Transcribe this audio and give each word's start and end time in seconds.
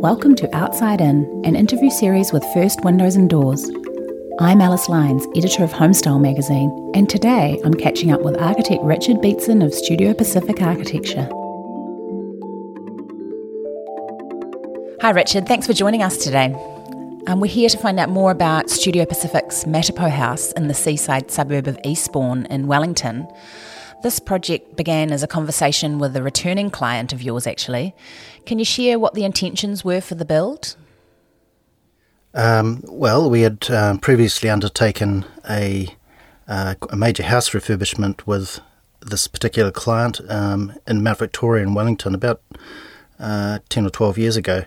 Welcome 0.00 0.34
to 0.34 0.52
Outside 0.52 1.00
In, 1.00 1.42
an 1.44 1.54
interview 1.54 1.90
series 1.90 2.32
with 2.32 2.44
First 2.52 2.84
Windows 2.84 3.14
and 3.14 3.30
Doors. 3.30 3.70
I'm 4.40 4.60
Alice 4.60 4.88
Lyons, 4.88 5.24
editor 5.36 5.62
of 5.62 5.70
Homestyle 5.70 6.20
magazine, 6.20 6.90
and 6.94 7.08
today 7.08 7.60
I'm 7.64 7.74
catching 7.74 8.10
up 8.10 8.22
with 8.22 8.36
architect 8.38 8.82
Richard 8.82 9.20
Beetson 9.20 9.62
of 9.62 9.72
Studio 9.72 10.12
Pacific 10.12 10.60
Architecture. 10.60 11.28
Hi, 15.02 15.10
Richard. 15.10 15.46
Thanks 15.46 15.68
for 15.68 15.72
joining 15.72 16.02
us 16.02 16.16
today. 16.16 16.52
Um, 17.28 17.38
we're 17.40 17.46
here 17.46 17.68
to 17.68 17.78
find 17.78 18.00
out 18.00 18.08
more 18.08 18.32
about 18.32 18.70
Studio 18.70 19.06
Pacific's 19.06 19.64
Matapo 19.64 20.10
House 20.10 20.50
in 20.52 20.66
the 20.66 20.74
seaside 20.74 21.30
suburb 21.30 21.68
of 21.68 21.78
Eastbourne 21.84 22.46
in 22.46 22.66
Wellington. 22.66 23.28
This 24.06 24.20
project 24.20 24.76
began 24.76 25.10
as 25.10 25.24
a 25.24 25.26
conversation 25.26 25.98
with 25.98 26.14
a 26.14 26.22
returning 26.22 26.70
client 26.70 27.12
of 27.12 27.22
yours, 27.22 27.44
actually. 27.44 27.92
Can 28.44 28.60
you 28.60 28.64
share 28.64 29.00
what 29.00 29.14
the 29.14 29.24
intentions 29.24 29.84
were 29.84 30.00
for 30.00 30.14
the 30.14 30.24
build? 30.24 30.76
Um, 32.32 32.84
well, 32.84 33.28
we 33.28 33.40
had 33.40 33.68
um, 33.68 33.98
previously 33.98 34.48
undertaken 34.48 35.24
a, 35.50 35.88
uh, 36.46 36.76
a, 36.88 36.94
major 36.94 37.24
house 37.24 37.50
refurbishment 37.50 38.24
with 38.28 38.60
this 39.00 39.26
particular 39.26 39.72
client 39.72 40.20
um, 40.28 40.72
in 40.86 41.02
Mount 41.02 41.18
Victoria 41.18 41.64
in 41.64 41.74
Wellington 41.74 42.14
about 42.14 42.40
uh, 43.18 43.58
10 43.70 43.86
or 43.86 43.90
12 43.90 44.18
years 44.18 44.36
ago. 44.36 44.62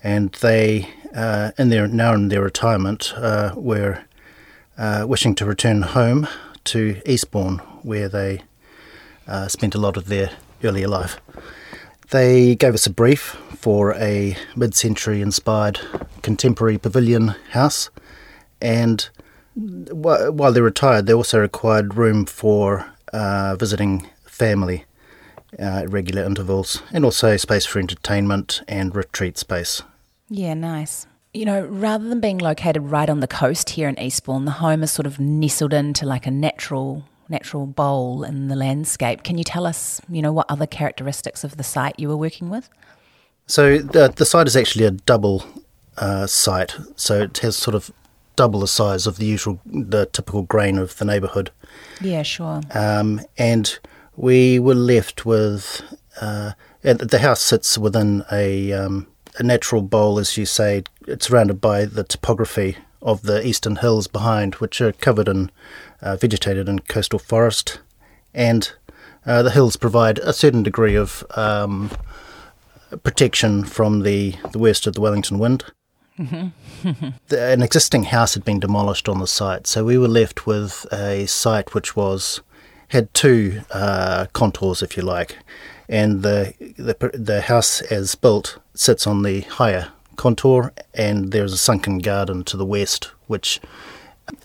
And 0.00 0.30
they, 0.34 0.88
uh, 1.12 1.50
in 1.58 1.70
their 1.70 1.88
now 1.88 2.14
in 2.14 2.28
their 2.28 2.42
retirement, 2.42 3.14
uh, 3.16 3.52
were 3.56 4.04
uh, 4.78 5.06
wishing 5.08 5.34
to 5.34 5.44
return 5.44 5.82
home 5.82 6.28
to 6.66 7.02
Eastbourne, 7.04 7.58
where 7.82 8.08
they 8.08 8.42
uh, 9.26 9.48
spent 9.48 9.74
a 9.74 9.78
lot 9.78 9.96
of 9.96 10.06
their 10.06 10.30
earlier 10.62 10.88
life. 10.88 11.20
They 12.10 12.56
gave 12.56 12.74
us 12.74 12.86
a 12.86 12.90
brief 12.90 13.36
for 13.56 13.94
a 13.94 14.36
mid 14.56 14.74
century 14.74 15.20
inspired 15.20 15.80
contemporary 16.22 16.78
pavilion 16.78 17.34
house, 17.50 17.90
and 18.60 19.08
while 19.54 20.52
they're 20.52 20.62
retired, 20.62 21.06
they 21.06 21.12
also 21.12 21.38
required 21.38 21.96
room 21.96 22.24
for 22.26 22.90
uh, 23.12 23.56
visiting 23.56 24.08
family 24.24 24.84
uh, 25.58 25.82
at 25.82 25.90
regular 25.90 26.24
intervals, 26.24 26.82
and 26.92 27.04
also 27.04 27.36
space 27.36 27.66
for 27.66 27.78
entertainment 27.78 28.62
and 28.68 28.94
retreat 28.94 29.38
space. 29.38 29.82
Yeah, 30.28 30.54
nice. 30.54 31.06
You 31.34 31.44
know, 31.44 31.64
rather 31.66 32.08
than 32.08 32.20
being 32.20 32.38
located 32.38 32.82
right 32.82 33.08
on 33.08 33.20
the 33.20 33.28
coast 33.28 33.70
here 33.70 33.88
in 33.88 33.98
Eastbourne, 34.00 34.46
the 34.46 34.52
home 34.52 34.82
is 34.82 34.90
sort 34.90 35.06
of 35.06 35.20
nestled 35.20 35.72
into 35.72 36.06
like 36.06 36.26
a 36.26 36.30
natural 36.30 37.04
natural 37.30 37.66
bowl 37.66 38.24
in 38.24 38.48
the 38.48 38.56
landscape. 38.56 39.22
Can 39.22 39.38
you 39.38 39.44
tell 39.44 39.66
us, 39.66 40.00
you 40.08 40.20
know, 40.20 40.32
what 40.32 40.46
other 40.50 40.66
characteristics 40.66 41.44
of 41.44 41.56
the 41.56 41.62
site 41.62 41.98
you 41.98 42.08
were 42.08 42.16
working 42.16 42.50
with? 42.50 42.68
So 43.46 43.78
the 43.78 44.12
the 44.14 44.24
site 44.24 44.46
is 44.46 44.56
actually 44.56 44.84
a 44.84 44.92
double 44.92 45.44
uh, 45.96 46.26
site, 46.26 46.76
so 46.96 47.22
it 47.22 47.38
has 47.38 47.56
sort 47.56 47.74
of 47.74 47.90
double 48.36 48.60
the 48.60 48.68
size 48.68 49.06
of 49.06 49.16
the 49.18 49.26
usual, 49.26 49.60
the 49.66 50.06
typical 50.06 50.42
grain 50.42 50.78
of 50.78 50.96
the 50.98 51.04
neighbourhood. 51.04 51.50
Yeah, 52.00 52.22
sure. 52.22 52.60
Um, 52.74 53.20
and 53.36 53.78
we 54.16 54.58
were 54.58 54.74
left 54.74 55.26
with 55.26 55.82
uh, 56.20 56.52
the 56.82 57.18
house 57.18 57.40
sits 57.40 57.76
within 57.76 58.24
a 58.30 58.72
um, 58.72 59.06
a 59.38 59.42
natural 59.42 59.82
bowl, 59.82 60.18
as 60.18 60.36
you 60.36 60.46
say. 60.46 60.84
It's 61.06 61.26
surrounded 61.26 61.60
by 61.60 61.86
the 61.86 62.04
topography 62.04 62.76
of 63.02 63.22
the 63.22 63.46
eastern 63.46 63.76
hills 63.76 64.06
behind, 64.06 64.56
which 64.56 64.80
are 64.80 64.92
covered 64.92 65.28
in 65.28 65.50
uh, 66.02 66.16
vegetated 66.16 66.68
in 66.68 66.80
coastal 66.80 67.18
forest, 67.18 67.80
and 68.34 68.72
uh, 69.26 69.42
the 69.42 69.50
hills 69.50 69.76
provide 69.76 70.18
a 70.18 70.32
certain 70.32 70.62
degree 70.62 70.94
of 70.94 71.24
um, 71.36 71.90
protection 73.02 73.64
from 73.64 74.02
the, 74.02 74.34
the 74.52 74.58
worst 74.58 74.86
of 74.86 74.94
the 74.94 75.00
Wellington 75.00 75.38
wind. 75.38 75.64
Mm-hmm. 76.18 77.08
the, 77.28 77.52
an 77.52 77.62
existing 77.62 78.04
house 78.04 78.34
had 78.34 78.44
been 78.44 78.60
demolished 78.60 79.08
on 79.08 79.18
the 79.18 79.26
site, 79.26 79.66
so 79.66 79.84
we 79.84 79.98
were 79.98 80.08
left 80.08 80.46
with 80.46 80.86
a 80.92 81.26
site 81.26 81.74
which 81.74 81.96
was 81.96 82.40
had 82.88 83.12
two 83.14 83.62
uh, 83.70 84.26
contours, 84.32 84.82
if 84.82 84.96
you 84.96 85.02
like, 85.02 85.38
and 85.88 86.22
the, 86.22 86.54
the 86.76 87.10
the 87.14 87.42
house 87.42 87.80
as 87.82 88.14
built 88.14 88.58
sits 88.74 89.06
on 89.06 89.22
the 89.22 89.40
higher 89.42 89.88
contour, 90.20 90.70
and 90.92 91.32
there's 91.32 91.54
a 91.54 91.56
sunken 91.56 91.98
garden 91.98 92.44
to 92.44 92.56
the 92.58 92.66
west, 92.66 93.10
which 93.26 93.58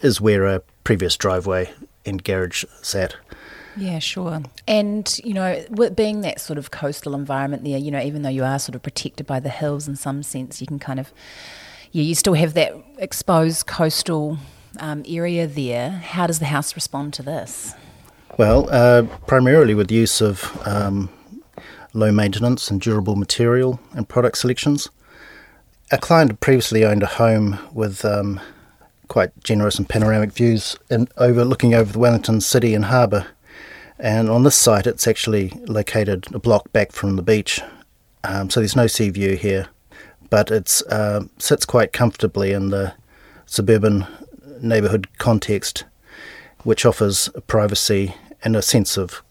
is 0.01 0.21
where 0.21 0.45
a 0.45 0.61
previous 0.85 1.17
driveway 1.17 1.69
and 2.05 2.23
garage 2.23 2.63
sat. 2.81 3.17
Yeah, 3.75 3.99
sure. 3.99 4.41
And, 4.69 5.19
you 5.21 5.33
know, 5.33 5.65
being 5.93 6.21
that 6.21 6.39
sort 6.39 6.57
of 6.57 6.71
coastal 6.71 7.13
environment 7.13 7.65
there, 7.65 7.77
you 7.77 7.91
know, 7.91 7.99
even 7.99 8.21
though 8.21 8.29
you 8.29 8.45
are 8.45 8.57
sort 8.57 8.75
of 8.75 8.83
protected 8.83 9.27
by 9.27 9.41
the 9.41 9.49
hills 9.49 9.85
in 9.85 9.97
some 9.97 10.23
sense, 10.23 10.61
you 10.61 10.67
can 10.67 10.79
kind 10.79 10.97
of, 10.97 11.11
yeah, 11.91 12.03
you 12.03 12.15
still 12.15 12.35
have 12.35 12.53
that 12.53 12.73
exposed 12.97 13.67
coastal 13.67 14.37
um, 14.79 15.03
area 15.05 15.45
there. 15.45 15.89
How 15.89 16.25
does 16.25 16.39
the 16.39 16.45
house 16.45 16.73
respond 16.73 17.13
to 17.15 17.23
this? 17.23 17.75
Well, 18.37 18.69
uh, 18.71 19.03
primarily 19.27 19.73
with 19.73 19.91
use 19.91 20.21
of 20.21 20.57
um, 20.65 21.09
low 21.93 22.13
maintenance 22.13 22.71
and 22.71 22.79
durable 22.79 23.17
material 23.17 23.81
and 23.91 24.07
product 24.07 24.37
selections. 24.37 24.89
A 25.91 25.99
client 25.99 26.39
previously 26.39 26.83
owned 26.83 27.03
a 27.03 27.07
home 27.07 27.59
with 27.71 28.03
um, 28.03 28.41
quite 29.07 29.31
generous 29.43 29.77
and 29.77 29.87
panoramic 29.87 30.31
views 30.31 30.75
in, 30.89 31.07
over 31.17 31.45
looking 31.45 31.75
over 31.75 31.93
the 31.93 31.99
Wellington 31.99 32.41
city 32.41 32.73
and 32.73 32.85
harbour. 32.85 33.27
And 33.99 34.27
on 34.27 34.41
this 34.41 34.55
site, 34.55 34.87
it's 34.87 35.07
actually 35.07 35.49
located 35.67 36.25
a 36.33 36.39
block 36.39 36.73
back 36.73 36.91
from 36.91 37.17
the 37.17 37.21
beach, 37.21 37.61
um, 38.23 38.49
so 38.49 38.59
there's 38.59 38.75
no 38.75 38.87
sea 38.87 39.11
view 39.11 39.35
here. 39.35 39.67
But 40.31 40.49
it 40.49 40.81
uh, 40.89 41.25
sits 41.37 41.65
quite 41.65 41.93
comfortably 41.93 42.51
in 42.51 42.69
the 42.69 42.93
suburban 43.45 44.07
neighbourhood 44.61 45.07
context, 45.19 45.85
which 46.63 46.83
offers 46.83 47.29
privacy 47.45 48.15
and 48.43 48.55
a 48.55 48.63
sense 48.63 48.97
of 48.97 49.21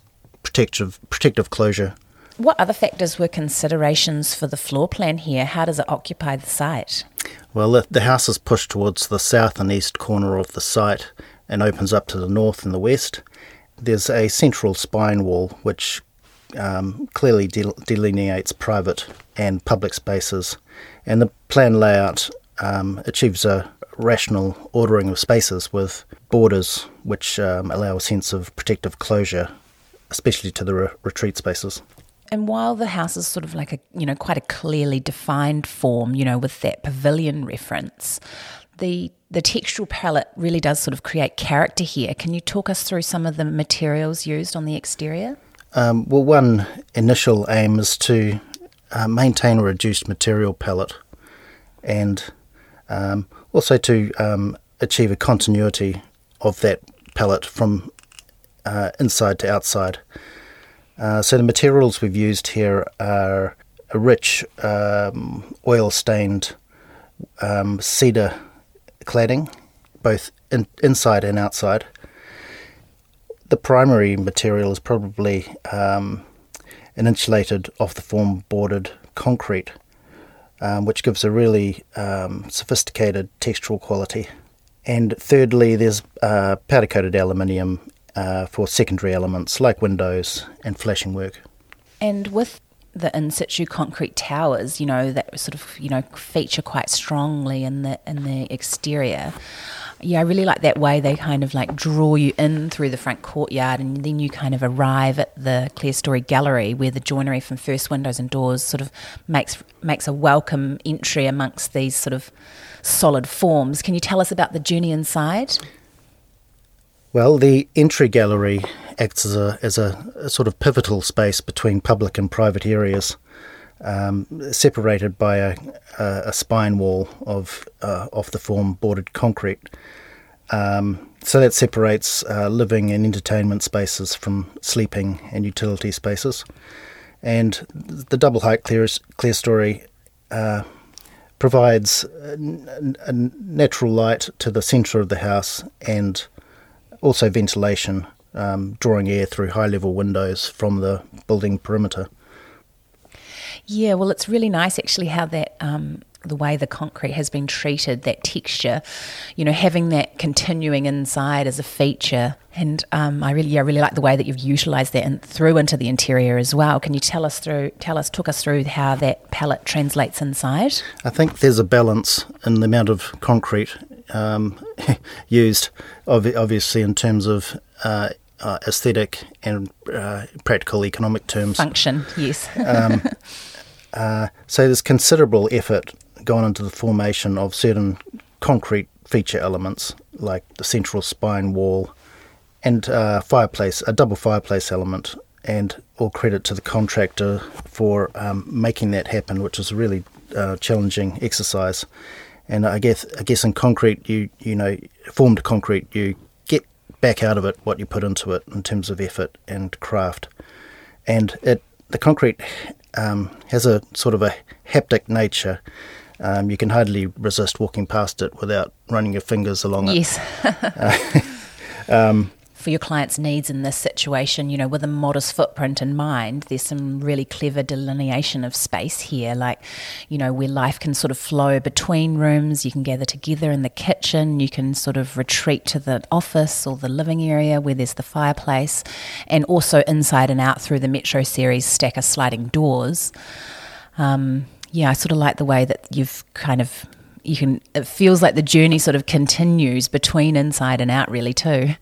protective 0.45 1.01
protective 1.11 1.51
closure. 1.51 1.97
What 2.37 2.59
other 2.59 2.73
factors 2.73 3.17
were 3.17 3.29
considerations 3.29 4.35
for 4.35 4.49
the 4.49 4.57
floor 4.57 4.89
plan 4.89 5.19
here? 5.19 5.45
How 5.45 5.65
does 5.65 5.79
it 5.79 5.89
occupy 5.89 6.35
the 6.35 6.47
site? 6.47 7.05
Well, 7.53 7.85
the, 7.89 8.01
house 8.01 8.29
is 8.29 8.39
pushed 8.39 8.73
towards 8.73 9.07
the 9.07 9.21
south 9.21 9.61
and 9.61 9.71
east 9.71 10.01
corner 10.01 10.37
of 10.37 10.53
the 10.53 10.61
site 10.61 11.13
and 11.49 11.63
opens 11.63 11.93
up 11.93 12.09
to 12.09 12.19
the 12.19 12.29
north 12.29 12.65
and 12.65 12.75
the 12.75 12.81
west. 12.81 13.23
There's 13.81 14.11
a 14.11 14.27
central 14.27 14.75
spine 14.75 15.23
wall 15.23 15.51
which 15.63 16.03
um, 16.59 17.09
clearly 17.15 17.47
delineates 17.47 18.51
private 18.51 19.07
and 19.37 19.65
public 19.65 19.95
spaces, 19.95 20.57
and 21.07 21.23
the 21.23 21.31
plan 21.49 21.79
layout 21.79 22.31
um, 22.59 23.01
achieves 23.07 23.45
a 23.45 23.71
rational 23.97 24.71
ordering 24.73 25.09
of 25.09 25.21
spaces 25.21 25.73
with 25.73 26.05
borders 26.31 26.89
which 27.05 27.39
um, 27.39 27.71
allow 27.71 27.97
a 27.97 28.01
sense 28.01 28.33
of 28.33 28.55
protective 28.57 28.99
closure, 28.99 29.51
especially 30.11 30.51
to 30.51 30.65
the 30.65 30.75
re- 30.75 30.89
retreat 31.05 31.37
spaces. 31.37 31.81
And 32.35 32.49
while 32.49 32.75
the 32.75 32.89
house 32.89 33.17
is 33.17 33.29
sort 33.29 33.45
of 33.45 33.55
like 33.55 33.73
a, 33.73 33.79
you 33.97 34.05
know, 34.05 34.17
quite 34.17 34.37
a 34.37 34.41
clearly 34.41 34.99
defined 34.99 35.69
form, 35.69 36.17
you 36.17 36.25
know, 36.25 36.37
with 36.37 36.61
that 36.63 36.83
pavilion 36.83 37.45
reference, 37.45 38.19
the 38.79 39.13
the 39.31 39.41
textural 39.41 39.89
palette 39.89 40.27
really 40.35 40.59
does 40.59 40.81
sort 40.81 40.95
of 40.95 41.05
create 41.05 41.37
character 41.37 41.85
here. 41.85 42.13
Can 42.13 42.35
you 42.35 42.41
talk 42.41 42.69
us 42.69 42.83
through 42.83 43.03
some 43.03 43.25
of 43.25 43.37
the 43.37 43.45
materials 43.45 44.27
used 44.27 44.57
on 44.57 44.65
the 44.65 44.75
exterior? 44.75 45.37
Um, 45.75 46.09
well, 46.09 46.25
one 46.25 46.67
initial 46.97 47.47
aim 47.49 47.79
is 47.79 47.97
to 47.99 48.41
uh, 48.91 49.07
maintain 49.07 49.59
a 49.61 49.63
reduced 49.63 50.09
material 50.09 50.55
palette 50.55 50.95
and 51.85 52.33
um, 52.89 53.29
also 53.53 53.77
to 53.77 54.11
um, 54.19 54.59
achieve 54.81 55.13
a 55.13 55.17
continuity 55.17 56.03
of 56.41 56.61
that 56.63 56.81
palette 57.15 57.47
from 57.47 57.93
uh, 58.65 58.91
inside 58.99 59.39
to 59.39 59.53
outside. 59.53 60.01
Uh, 60.97 61.23
so 61.23 61.37
the 61.37 61.43
materials 61.43 62.01
we've 62.01 62.17
used 62.17 62.49
here 62.49 62.87
are 63.01 63.57
a 63.91 63.99
rich 63.99 64.45
um, 64.63 65.55
oil 65.67 65.91
stained 65.91 66.55
um, 67.41 67.81
cedar 67.81 68.35
cladding, 69.05 69.53
both 70.03 70.31
in, 70.51 70.67
inside 70.83 71.25
and 71.25 71.39
outside. 71.39 71.85
The 73.49 73.57
primary 73.57 74.17
material 74.17 74.73
is 74.73 74.79
probably 74.79 75.47
um, 75.71 76.25
an 76.97 77.07
insulated 77.07 77.69
off 77.79 77.95
the 77.95 78.03
form 78.03 78.45
boarded 78.49 78.91
concrete, 79.15 79.73
um, 80.61 80.85
which 80.87 81.03
gives 81.03 81.25
a 81.25 81.31
really 81.31 81.83
um, 81.97 82.49
sophisticated 82.49 83.29
textural 83.41 83.81
quality. 83.81 84.29
And 84.87 85.15
thirdly, 85.19 85.77
there's 85.77 86.03
uh, 86.23 86.57
powder 86.69 86.87
coated 86.87 87.17
aluminium 87.17 87.81
uh, 88.17 88.47
for 88.47 88.67
secondary 88.67 89.13
elements 89.13 89.61
like 89.61 89.83
windows 89.83 90.47
and 90.65 90.79
flashing 90.79 91.15
work. 91.15 91.41
And 92.01 92.29
with 92.29 92.61
the 92.95 93.17
in 93.17 93.31
situ 93.31 93.67
concrete 93.67 94.15
towers, 94.17 94.81
you 94.81 94.87
know, 94.87 95.13
that 95.13 95.39
sort 95.39 95.55
of, 95.55 95.79
you 95.79 95.89
know, 95.89 96.03
feature 96.15 96.63
quite 96.63 96.89
strongly 96.89 97.65
in 97.65 97.83
the 97.83 97.99
in 98.07 98.25
the 98.25 98.53
exterior. 98.53 99.33
yeah, 100.01 100.19
I 100.19 100.23
really 100.23 100.45
like 100.45 100.63
that 100.63 100.79
way 100.79 101.01
they 101.01 101.17
kind 101.17 101.43
of 101.43 101.55
like 101.55 101.75
draw 101.75 102.15
you 102.15 102.33
in 102.39 102.71
through 102.71 102.91
the 102.91 102.97
front 102.97 103.23
courtyard 103.23 103.81
and 103.81 104.05
then 104.05 104.19
you 104.19 104.29
kind 104.29 104.55
of 104.55 104.63
arrive 104.63 105.19
at 105.19 105.35
the 105.35 105.71
clerestory 105.75 106.25
gallery 106.25 106.75
where 106.75 106.91
the 106.91 107.01
joinery 107.01 107.41
from 107.41 107.57
first 107.57 107.91
windows 107.91 108.19
and 108.19 108.31
doors 108.31 108.63
sort 108.63 108.81
of 108.81 108.93
makes 109.27 109.63
makes 109.83 110.07
a 110.07 110.13
welcome 110.13 110.79
entry 110.85 111.27
amongst 111.27 111.73
these 111.73 111.97
sort 111.97 112.13
of 112.13 112.31
solid 112.83 113.29
forms. 113.29 113.83
Can 113.83 113.95
you 113.95 114.01
tell 114.01 114.21
us 114.21 114.31
about 114.31 114.53
the 114.53 114.61
journey 114.61 114.93
inside? 114.93 115.59
Well, 117.15 117.39
the 117.39 117.69
entry 117.77 118.09
gallery 118.09 118.61
acts 118.99 119.25
as 119.25 119.37
a 119.37 119.57
as 119.63 119.79
a, 119.79 120.13
a 120.17 120.29
sort 120.29 120.49
of 120.49 120.59
pivotal 120.59 121.01
space 121.01 121.41
between 121.41 121.81
public 121.81 122.19
and 122.19 122.29
private 122.29 122.67
areas 122.67 123.17
um, 123.81 124.27
separated 124.53 125.17
by 125.17 125.37
a, 125.37 125.57
a, 125.97 126.33
spine 126.33 126.77
wall 126.77 127.09
of 127.25 127.69
uh, 127.83 128.09
off 128.13 128.33
the 128.33 128.41
form 128.41 128.73
boarded 128.75 129.13
concrete. 129.13 129.61
Um, 130.51 131.09
so 131.23 131.39
that 131.39 131.55
separates 131.55 132.25
uh, 132.25 132.49
living 132.49 132.91
and 132.91 133.07
entertainment 133.07 133.63
spaces 133.63 134.17
from 134.17 134.51
sleeping 134.61 135.21
and 135.31 135.45
utility 135.45 135.93
spaces. 135.93 136.45
And 137.23 137.65
the 137.71 138.17
double 138.17 138.41
height 138.41 138.65
clear, 138.65 138.87
clerestory 139.19 139.87
uh, 140.33 140.65
provides 141.39 142.03
a, 142.05 142.37
a 143.07 143.13
natural 143.13 143.93
light 143.93 144.31
to 144.41 144.51
the 144.51 144.63
centre 144.63 144.99
of 144.99 145.11
the 145.11 145.19
house 145.19 145.63
and 145.87 146.27
also 147.01 147.31
ventilation, 147.31 148.07
um, 148.35 148.77
drawing 148.81 149.09
air 149.09 149.27
through 149.27 149.51
high 149.51 149.67
level 149.67 149.95
windows 149.95 150.49
from 150.49 150.81
the 150.81 151.03
building 151.27 151.59
perimeter. 151.59 152.09
Yeah, 153.67 153.95
well, 153.95 154.11
it's 154.11 154.29
really 154.29 154.51
nice 154.51 154.79
actually 154.79 155.07
how 155.07 155.27
that. 155.27 155.57
Um, 155.61 156.03
the 156.27 156.37
way 156.37 156.57
the 156.57 156.67
concrete 156.67 157.13
has 157.13 157.31
been 157.31 157.47
treated, 157.47 158.03
that 158.03 158.25
texture, 158.25 158.83
you 159.37 159.45
know, 159.45 159.53
having 159.53 159.91
that 159.91 160.19
continuing 160.19 160.87
inside 160.87 161.47
as 161.47 161.59
a 161.59 161.63
feature, 161.63 162.37
and 162.55 162.85
um, 162.93 163.23
I 163.23 163.33
really, 163.33 163.59
I 163.59 163.63
really 163.63 163.81
like 163.81 163.95
the 163.95 164.01
way 164.01 164.17
that 164.17 164.27
you've 164.27 164.39
utilised 164.39 164.93
that 164.95 165.05
and 165.05 165.21
through 165.21 165.57
into 165.57 165.77
the 165.77 165.89
interior 165.89 166.39
as 166.39 166.55
well. 166.55 166.81
Can 166.81 166.95
you 166.95 167.01
tell 167.01 167.25
us 167.25 167.41
through, 167.41 167.73
tell 167.79 167.99
us, 167.99 168.09
talk 168.09 168.29
us 168.29 168.43
through 168.43 168.65
how 168.65 168.95
that 168.97 169.31
palette 169.31 169.65
translates 169.65 170.23
inside? 170.23 170.81
I 171.05 171.11
think 171.11 171.41
there's 171.41 171.59
a 171.59 171.65
balance 171.65 172.25
in 172.47 172.61
the 172.61 172.65
amount 172.65 172.89
of 172.89 173.13
concrete 173.21 173.77
um, 174.11 174.59
used, 175.29 175.71
obviously 176.07 176.83
in 176.83 176.95
terms 176.95 177.27
of 177.27 177.59
uh, 177.85 178.11
uh, 178.41 178.59
aesthetic 178.67 179.25
and 179.43 179.71
uh, 179.93 180.27
practical 180.45 180.85
economic 180.85 181.27
terms. 181.27 181.57
Function, 181.57 182.05
yes. 182.17 182.49
um, 182.59 183.03
uh, 183.95 184.29
so 184.47 184.67
there's 184.67 184.83
considerable 184.83 185.49
effort 185.53 185.95
gone 186.25 186.45
into 186.45 186.63
the 186.63 186.71
formation 186.71 187.39
of 187.39 187.55
certain 187.55 187.99
concrete 188.41 188.89
feature 189.07 189.39
elements 189.39 189.95
like 190.15 190.43
the 190.55 190.65
central 190.65 191.03
spine 191.03 191.53
wall 191.53 191.95
and 192.63 192.89
uh, 192.89 193.21
fireplace, 193.21 193.83
a 193.87 193.93
double 193.93 194.17
fireplace 194.17 194.73
element, 194.73 195.15
and 195.45 195.83
all 195.99 196.11
credit 196.11 196.45
to 196.45 196.55
the 196.55 196.63
contractor 196.63 197.41
for 197.67 198.11
um, 198.15 198.45
making 198.51 198.91
that 198.93 199.09
happen, 199.09 199.43
which 199.43 199.59
was 199.59 199.71
a 199.71 199.77
really 199.77 200.03
uh, 200.35 200.57
challenging 200.57 201.19
exercise. 201.21 201.85
And 202.49 202.67
I 202.67 202.79
guess, 202.79 203.07
I 203.19 203.23
guess 203.23 203.45
in 203.45 203.53
concrete, 203.55 204.09
you 204.09 204.29
you 204.39 204.55
know, 204.55 204.77
formed 205.13 205.43
concrete, 205.43 205.95
you 205.95 206.15
get 206.47 206.65
back 207.01 207.23
out 207.23 207.39
of 207.39 207.45
it 207.45 207.59
what 207.65 207.79
you 207.79 207.87
put 207.87 208.05
into 208.05 208.33
it 208.33 208.43
in 208.53 208.63
terms 208.63 208.91
of 208.91 209.01
effort 209.01 209.39
and 209.49 209.79
craft, 209.81 210.29
and 211.07 211.37
it 211.43 211.63
the 211.89 211.99
concrete 211.99 212.41
um, 212.97 213.31
has 213.49 213.67
a 213.67 213.83
sort 213.95 214.15
of 214.15 214.23
a 214.23 214.35
haptic 214.69 215.09
nature. 215.09 215.61
Um, 216.21 216.51
you 216.51 216.57
can 216.57 216.71
hardly 216.71 217.07
resist 217.07 217.59
walking 217.59 217.87
past 217.87 218.23
it 218.23 218.41
without 218.41 218.73
running 218.89 219.13
your 219.13 219.21
fingers 219.21 219.65
along 219.65 219.89
it. 219.89 219.95
Yes. 219.95 220.19
uh, 221.89 221.89
um, 222.11 222.31
for 222.65 222.71
your 222.71 222.79
client's 222.79 223.19
needs 223.19 223.51
in 223.51 223.61
this 223.61 223.77
situation, 223.77 224.49
you 224.49 224.57
know, 224.57 224.67
with 224.67 224.83
a 224.83 224.87
modest 224.87 225.35
footprint 225.35 225.83
in 225.83 225.95
mind, 225.95 226.45
there's 226.45 226.63
some 226.63 226.99
really 226.99 227.27
clever 227.27 227.63
delineation 227.63 228.43
of 228.43 228.57
space 228.57 229.01
here, 229.01 229.35
like, 229.35 229.61
you 230.09 230.17
know, 230.17 230.33
where 230.33 230.49
life 230.49 230.81
can 230.81 230.95
sort 230.95 231.11
of 231.11 231.19
flow 231.19 231.61
between 231.61 232.17
rooms. 232.17 232.65
You 232.65 232.73
can 232.73 232.83
gather 232.83 233.05
together 233.05 233.51
in 233.51 233.61
the 233.61 233.69
kitchen, 233.69 234.41
you 234.41 234.49
can 234.49 234.73
sort 234.73 234.97
of 234.97 235.19
retreat 235.19 235.67
to 235.67 235.79
the 235.79 236.03
office 236.11 236.67
or 236.67 236.79
the 236.79 236.89
living 236.89 237.23
area 237.23 237.61
where 237.61 237.75
there's 237.75 237.95
the 237.95 238.03
fireplace, 238.03 238.83
and 239.27 239.45
also 239.45 239.83
inside 239.87 240.31
and 240.31 240.41
out 240.41 240.59
through 240.59 240.79
the 240.79 240.89
Metro 240.89 241.23
series 241.23 241.67
stack 241.67 241.99
of 241.99 242.05
sliding 242.05 242.47
doors. 242.47 243.13
Um, 243.99 244.47
yeah, 244.71 244.89
I 244.89 244.95
sort 244.95 245.13
of 245.13 245.19
like 245.19 245.37
the 245.37 245.45
way 245.45 245.67
that 245.67 245.87
you've 245.91 246.25
kind 246.33 246.63
of 246.63 246.87
you 247.25 247.37
can 247.37 247.61
it 247.75 247.87
feels 247.87 248.23
like 248.23 248.35
the 248.35 248.43
journey 248.43 248.79
sort 248.79 248.95
of 248.95 249.05
continues 249.05 249.89
between 249.89 250.35
inside 250.35 250.81
and 250.81 250.91
out 250.91 251.11
really 251.11 251.33
too 251.33 251.75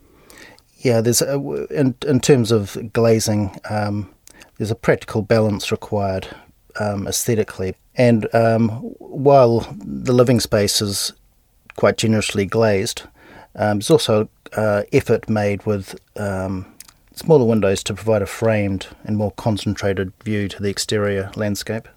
yeah, 0.83 1.01
there's 1.01 1.21
a, 1.21 1.39
in 1.71 1.95
in 2.05 2.19
terms 2.19 2.51
of 2.51 2.77
glazing, 2.93 3.57
um, 3.69 4.09
there's 4.57 4.71
a 4.71 4.75
practical 4.75 5.21
balance 5.21 5.71
required 5.71 6.27
um, 6.79 7.07
aesthetically, 7.07 7.75
and 7.95 8.33
um, 8.35 8.69
while 8.99 9.61
the 9.79 10.13
living 10.13 10.39
space 10.39 10.81
is 10.81 11.13
quite 11.77 11.97
generously 11.97 12.45
glazed, 12.45 13.03
um, 13.55 13.79
there's 13.79 13.89
also 13.89 14.29
uh, 14.57 14.83
effort 14.91 15.29
made 15.29 15.65
with 15.65 15.95
um, 16.17 16.65
smaller 17.15 17.45
windows 17.45 17.81
to 17.83 17.93
provide 17.93 18.21
a 18.21 18.25
framed 18.25 18.87
and 19.05 19.17
more 19.17 19.31
concentrated 19.31 20.11
view 20.23 20.47
to 20.49 20.61
the 20.61 20.69
exterior 20.69 21.31
landscape. 21.35 21.87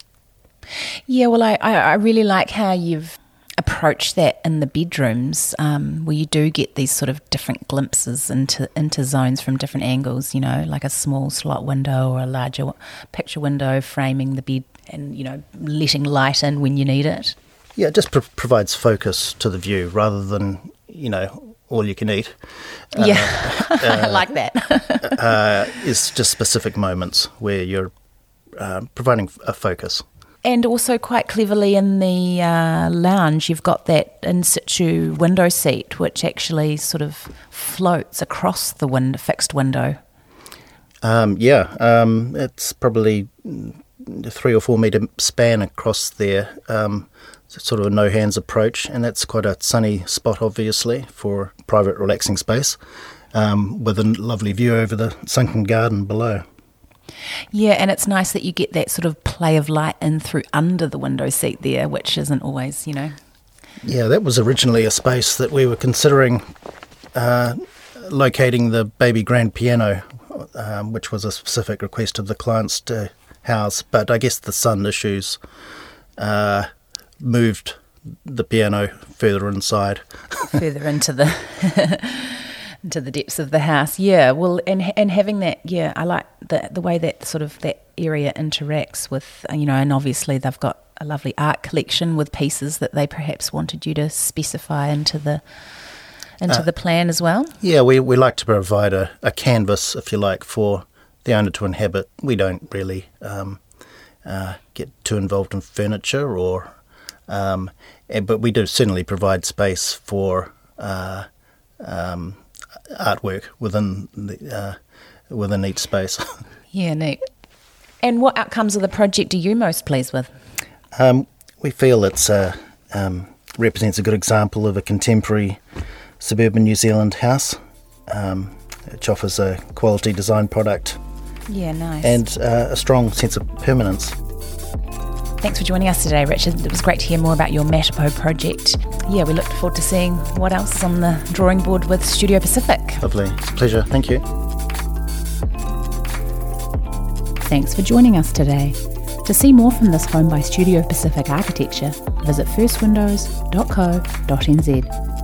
Yeah, 1.07 1.27
well, 1.27 1.43
I, 1.43 1.57
I 1.61 1.95
really 1.95 2.25
like 2.25 2.51
how 2.51 2.73
you've 2.73 3.19
approach 3.67 4.15
that 4.15 4.41
in 4.45 4.61
the 4.61 4.67
bedrooms, 4.67 5.55
um, 5.59 6.05
where 6.05 6.17
you 6.17 6.27
do 6.27 6.51
get 6.51 6.77
these 6.77 6.93
sort 6.93 7.09
of 7.09 7.29
different 7.31 7.67
glimpses 7.69 8.31
into 8.31 8.69
into 8.77 9.05
zones 9.05 9.41
from 9.41 9.57
different 9.57 9.85
angles. 9.85 10.35
You 10.35 10.41
know, 10.41 10.65
like 10.67 10.85
a 10.85 10.91
small 10.91 11.31
slot 11.31 11.65
window 11.65 12.13
or 12.13 12.21
a 12.21 12.27
larger 12.27 12.73
picture 13.13 13.41
window 13.41 13.81
framing 13.81 14.37
the 14.37 14.43
bed, 14.43 14.65
and 14.89 15.17
you 15.17 15.25
know, 15.25 15.43
letting 15.61 16.05
light 16.05 16.43
in 16.43 16.61
when 16.61 16.77
you 16.77 16.85
need 16.85 17.07
it. 17.07 17.35
Yeah, 17.75 17.89
it 17.89 17.95
just 17.95 18.11
pro- 18.11 18.23
provides 18.37 18.75
focus 18.75 19.35
to 19.35 19.51
the 19.51 19.59
view 19.59 19.89
rather 19.89 20.25
than 20.25 20.71
you 20.89 21.11
know 21.11 21.55
all 21.69 21.87
you 21.87 21.95
can 21.95 22.09
eat. 22.09 22.35
Yeah, 22.97 23.19
uh, 23.71 23.79
uh, 24.07 24.11
like 24.11 24.33
that. 24.35 25.21
uh, 25.21 25.67
is 25.85 26.11
just 26.13 26.31
specific 26.31 26.77
moments 26.77 27.27
where 27.41 27.63
you're 27.63 27.91
uh, 28.59 28.83
providing 28.95 29.29
a 29.47 29.53
focus. 29.53 30.03
And 30.47 30.65
also, 30.65 30.97
quite 30.97 31.27
cleverly 31.27 31.75
in 31.75 31.99
the 31.99 32.41
uh, 32.41 32.89
lounge, 32.91 33.51
you've 33.51 33.65
got 33.65 33.87
that 33.87 34.17
in 34.23 34.45
situ 34.45 35.15
window 35.15 35.49
seat, 35.49 35.99
which 35.99 36.25
actually 36.25 36.77
sort 36.77 37.03
of 37.03 37.29
floats 37.51 38.23
across 38.23 38.71
the 38.71 38.87
wind- 38.87 39.21
fixed 39.21 39.55
window. 39.55 39.97
Um, 41.03 41.37
yeah, 41.41 41.75
um, 41.81 42.37
it's 42.37 42.73
probably 42.73 43.29
three 44.31 44.55
or 44.55 44.61
four 44.61 44.79
metre 44.79 45.09
span 45.19 45.63
across 45.63 46.11
there. 46.11 46.57
Um, 46.69 47.09
sort 47.49 47.81
of 47.81 47.89
a 47.89 47.91
no 47.91 48.09
hands 48.09 48.37
approach, 48.37 48.89
and 48.89 49.03
that's 49.03 49.25
quite 49.25 49.47
a 49.47 49.57
sunny 49.59 50.05
spot, 50.07 50.41
obviously, 50.41 51.07
for 51.11 51.55
private 51.67 51.97
relaxing 51.97 52.37
space 52.37 52.79
um, 53.35 53.83
with 53.83 53.99
a 53.99 54.05
lovely 54.05 54.53
view 54.53 54.77
over 54.77 54.95
the 54.95 55.13
sunken 55.27 55.65
garden 55.65 56.05
below. 56.05 56.45
Yeah, 57.51 57.73
and 57.73 57.91
it's 57.91 58.07
nice 58.07 58.33
that 58.33 58.43
you 58.43 58.53
get 58.53 58.73
that 58.73 58.91
sort 58.91 59.05
of 59.05 59.23
play 59.25 59.57
of 59.57 59.69
light 59.69 59.97
in 60.01 60.21
through 60.21 60.43
under 60.53 60.87
the 60.87 60.99
window 60.99 61.29
seat 61.31 61.63
there, 61.63 61.89
which 61.89 62.19
isn't 62.19 62.43
always, 62.43 62.87
you 62.87 62.95
know. 62.95 63.11
Yeah, 63.83 64.09
that 64.09 64.23
was 64.23 64.39
originally 64.39 64.85
a 64.85 64.91
space 64.91 65.37
that 65.37 65.51
we 65.51 65.67
were 65.67 65.77
considering 65.77 66.43
uh, 67.15 67.55
locating 68.11 68.71
the 68.71 68.85
baby 68.85 69.23
grand 69.23 69.55
piano, 69.55 70.03
um, 70.55 70.93
which 70.93 71.13
was 71.13 71.25
a 71.25 71.33
specific 71.33 71.83
request 71.83 72.19
of 72.19 72.27
the 72.27 72.35
clients 72.35 72.81
to 72.83 73.11
house. 73.43 73.83
But 73.83 74.11
I 74.11 74.19
guess 74.19 74.39
the 74.39 74.53
sun 74.53 74.85
issues 74.87 75.39
uh, 76.19 76.65
moved 77.21 77.75
the 78.25 78.45
piano 78.45 78.89
further 79.15 79.49
inside. 79.49 80.01
further 80.51 80.85
into 80.85 81.13
the 81.13 81.27
into 82.83 83.01
the 83.01 83.11
depths 83.11 83.39
of 83.39 83.51
the 83.51 83.61
house. 83.61 83.99
Yeah, 83.99 84.33
well, 84.33 84.61
and 84.67 84.93
and 84.97 85.11
having 85.11 85.41
that, 85.41 85.61
yeah, 85.65 85.93
I 85.97 86.05
like 86.05 86.27
the 86.41 86.69
the 86.71 86.81
way 86.81 86.99
that 86.99 87.25
sort 87.25 87.43
of 87.43 87.59
that 87.61 87.83
area 87.99 88.33
interacts 88.37 89.11
with, 89.11 89.45
you 89.53 89.67
know, 89.67 89.75
and 89.75 89.93
obviously 89.93 90.39
they've 90.39 90.61
got 90.61 90.79
a 91.01 91.05
lovely 91.05 91.35
art 91.39 91.63
collection 91.63 92.17
with 92.17 92.33
pieces 92.33 92.79
that 92.79 92.93
they 92.93 93.07
perhaps 93.07 93.53
wanted 93.53 93.87
you 93.87 93.95
to 93.95 94.09
specify 94.11 94.89
into 94.89 95.19
the 95.19 95.43
into 96.41 96.61
uh, 96.61 96.63
the 96.63 96.73
plan 96.73 97.09
as 97.09 97.21
well. 97.21 97.47
Yeah, 97.61 97.83
we 97.83 98.01
we 98.01 98.17
like 98.17 98.37
to 98.37 98.47
provide 98.47 98.93
a, 98.93 99.11
a 99.23 99.31
canvas, 99.31 99.97
if 99.97 100.13
you 100.13 100.19
like, 100.19 100.45
for 100.45 100.85
the 101.25 101.35
owner 101.35 101.51
to 101.51 101.65
inhabit. 101.65 102.09
We 102.23 102.37
don't 102.37 102.69
really 102.73 103.07
um, 103.21 103.61
uh, 104.25 104.55
get 104.75 104.91
too 105.05 105.17
involved 105.17 105.55
in 105.55 105.61
furniture 105.61 106.37
or. 106.37 106.73
Um, 107.29 107.73
but 108.23 108.39
we 108.39 108.53
do 108.53 108.67
certainly 108.67 109.03
provide 109.03 109.45
space 109.45 109.93
for 109.93 110.53
uh, 110.79 111.25
um, 111.81 112.37
artwork 113.01 113.45
within 113.59 114.09
the 114.15 114.57
uh, 114.57 114.75
within 115.35 115.65
each 115.65 115.79
space. 115.79 116.19
yeah, 116.71 116.95
neat. 116.95 117.21
And 118.03 118.21
what 118.21 118.37
outcomes 118.39 118.77
of 118.77 118.83
the 118.83 118.89
project 118.89 119.35
are 119.35 119.39
you 119.39 119.57
most 119.57 119.87
pleased 119.87 120.13
with? 120.13 120.31
Um, 120.99 121.27
we 121.63 121.71
feel 121.71 122.05
it 122.05 122.29
uh, 122.31 122.53
um, 122.95 123.27
represents 123.59 123.99
a 123.99 124.03
good 124.03 124.15
example 124.15 124.67
of 124.67 124.77
a 124.77 124.83
contemporary 124.83 125.59
suburban 126.19 126.65
New 126.65 126.75
Zealand 126.75 127.15
house, 127.15 127.57
um, 128.13 128.45
which 128.91 129.09
offers 129.09 129.39
a 129.39 129.57
quality 129.75 130.13
design 130.13 130.49
product 130.49 130.99
Yeah, 131.49 131.73
nice. 131.73 132.05
and 132.05 132.39
uh, 132.41 132.69
a 132.71 132.77
strong 132.77 133.11
sense 133.13 133.37
of 133.37 133.47
permanence. 133.59 134.13
Thanks 135.47 135.61
for 135.61 135.65
joining 135.65 135.87
us 135.87 136.03
today, 136.03 136.25
Richard. 136.25 136.67
It 136.67 136.73
was 136.73 136.81
great 136.81 136.99
to 136.99 137.07
hear 137.07 137.19
more 137.19 137.33
about 137.33 137.53
your 137.53 137.63
Matapo 137.63 138.13
project. 138.17 138.79
Yeah, 139.09 139.23
we 139.23 139.33
look 139.33 139.45
forward 139.45 139.77
to 139.77 139.81
seeing 139.81 140.15
what 140.41 140.53
else 140.53 140.75
is 140.75 140.83
on 140.83 141.01
the 141.01 141.17
drawing 141.33 141.61
board 141.61 141.85
with 141.85 142.05
Studio 142.05 142.41
Pacific. 142.41 142.81
Lovely. 143.01 143.27
It's 143.27 143.51
a 143.51 143.53
pleasure. 143.53 143.85
Thank 143.85 144.11
you. 144.11 144.19
Thanks 147.45 147.75
for 147.75 147.83
joining 147.83 148.17
us 148.17 148.33
today. 148.33 148.75
To 149.25 149.33
see 149.33 149.53
more 149.53 149.71
from 149.71 149.93
this 149.93 150.05
home 150.05 150.29
by 150.29 150.41
Studio 150.41 150.83
Pacific 150.83 151.31
Architecture, 151.31 151.93
visit 152.25 152.49
firstwindows.co.nz. 152.49 155.16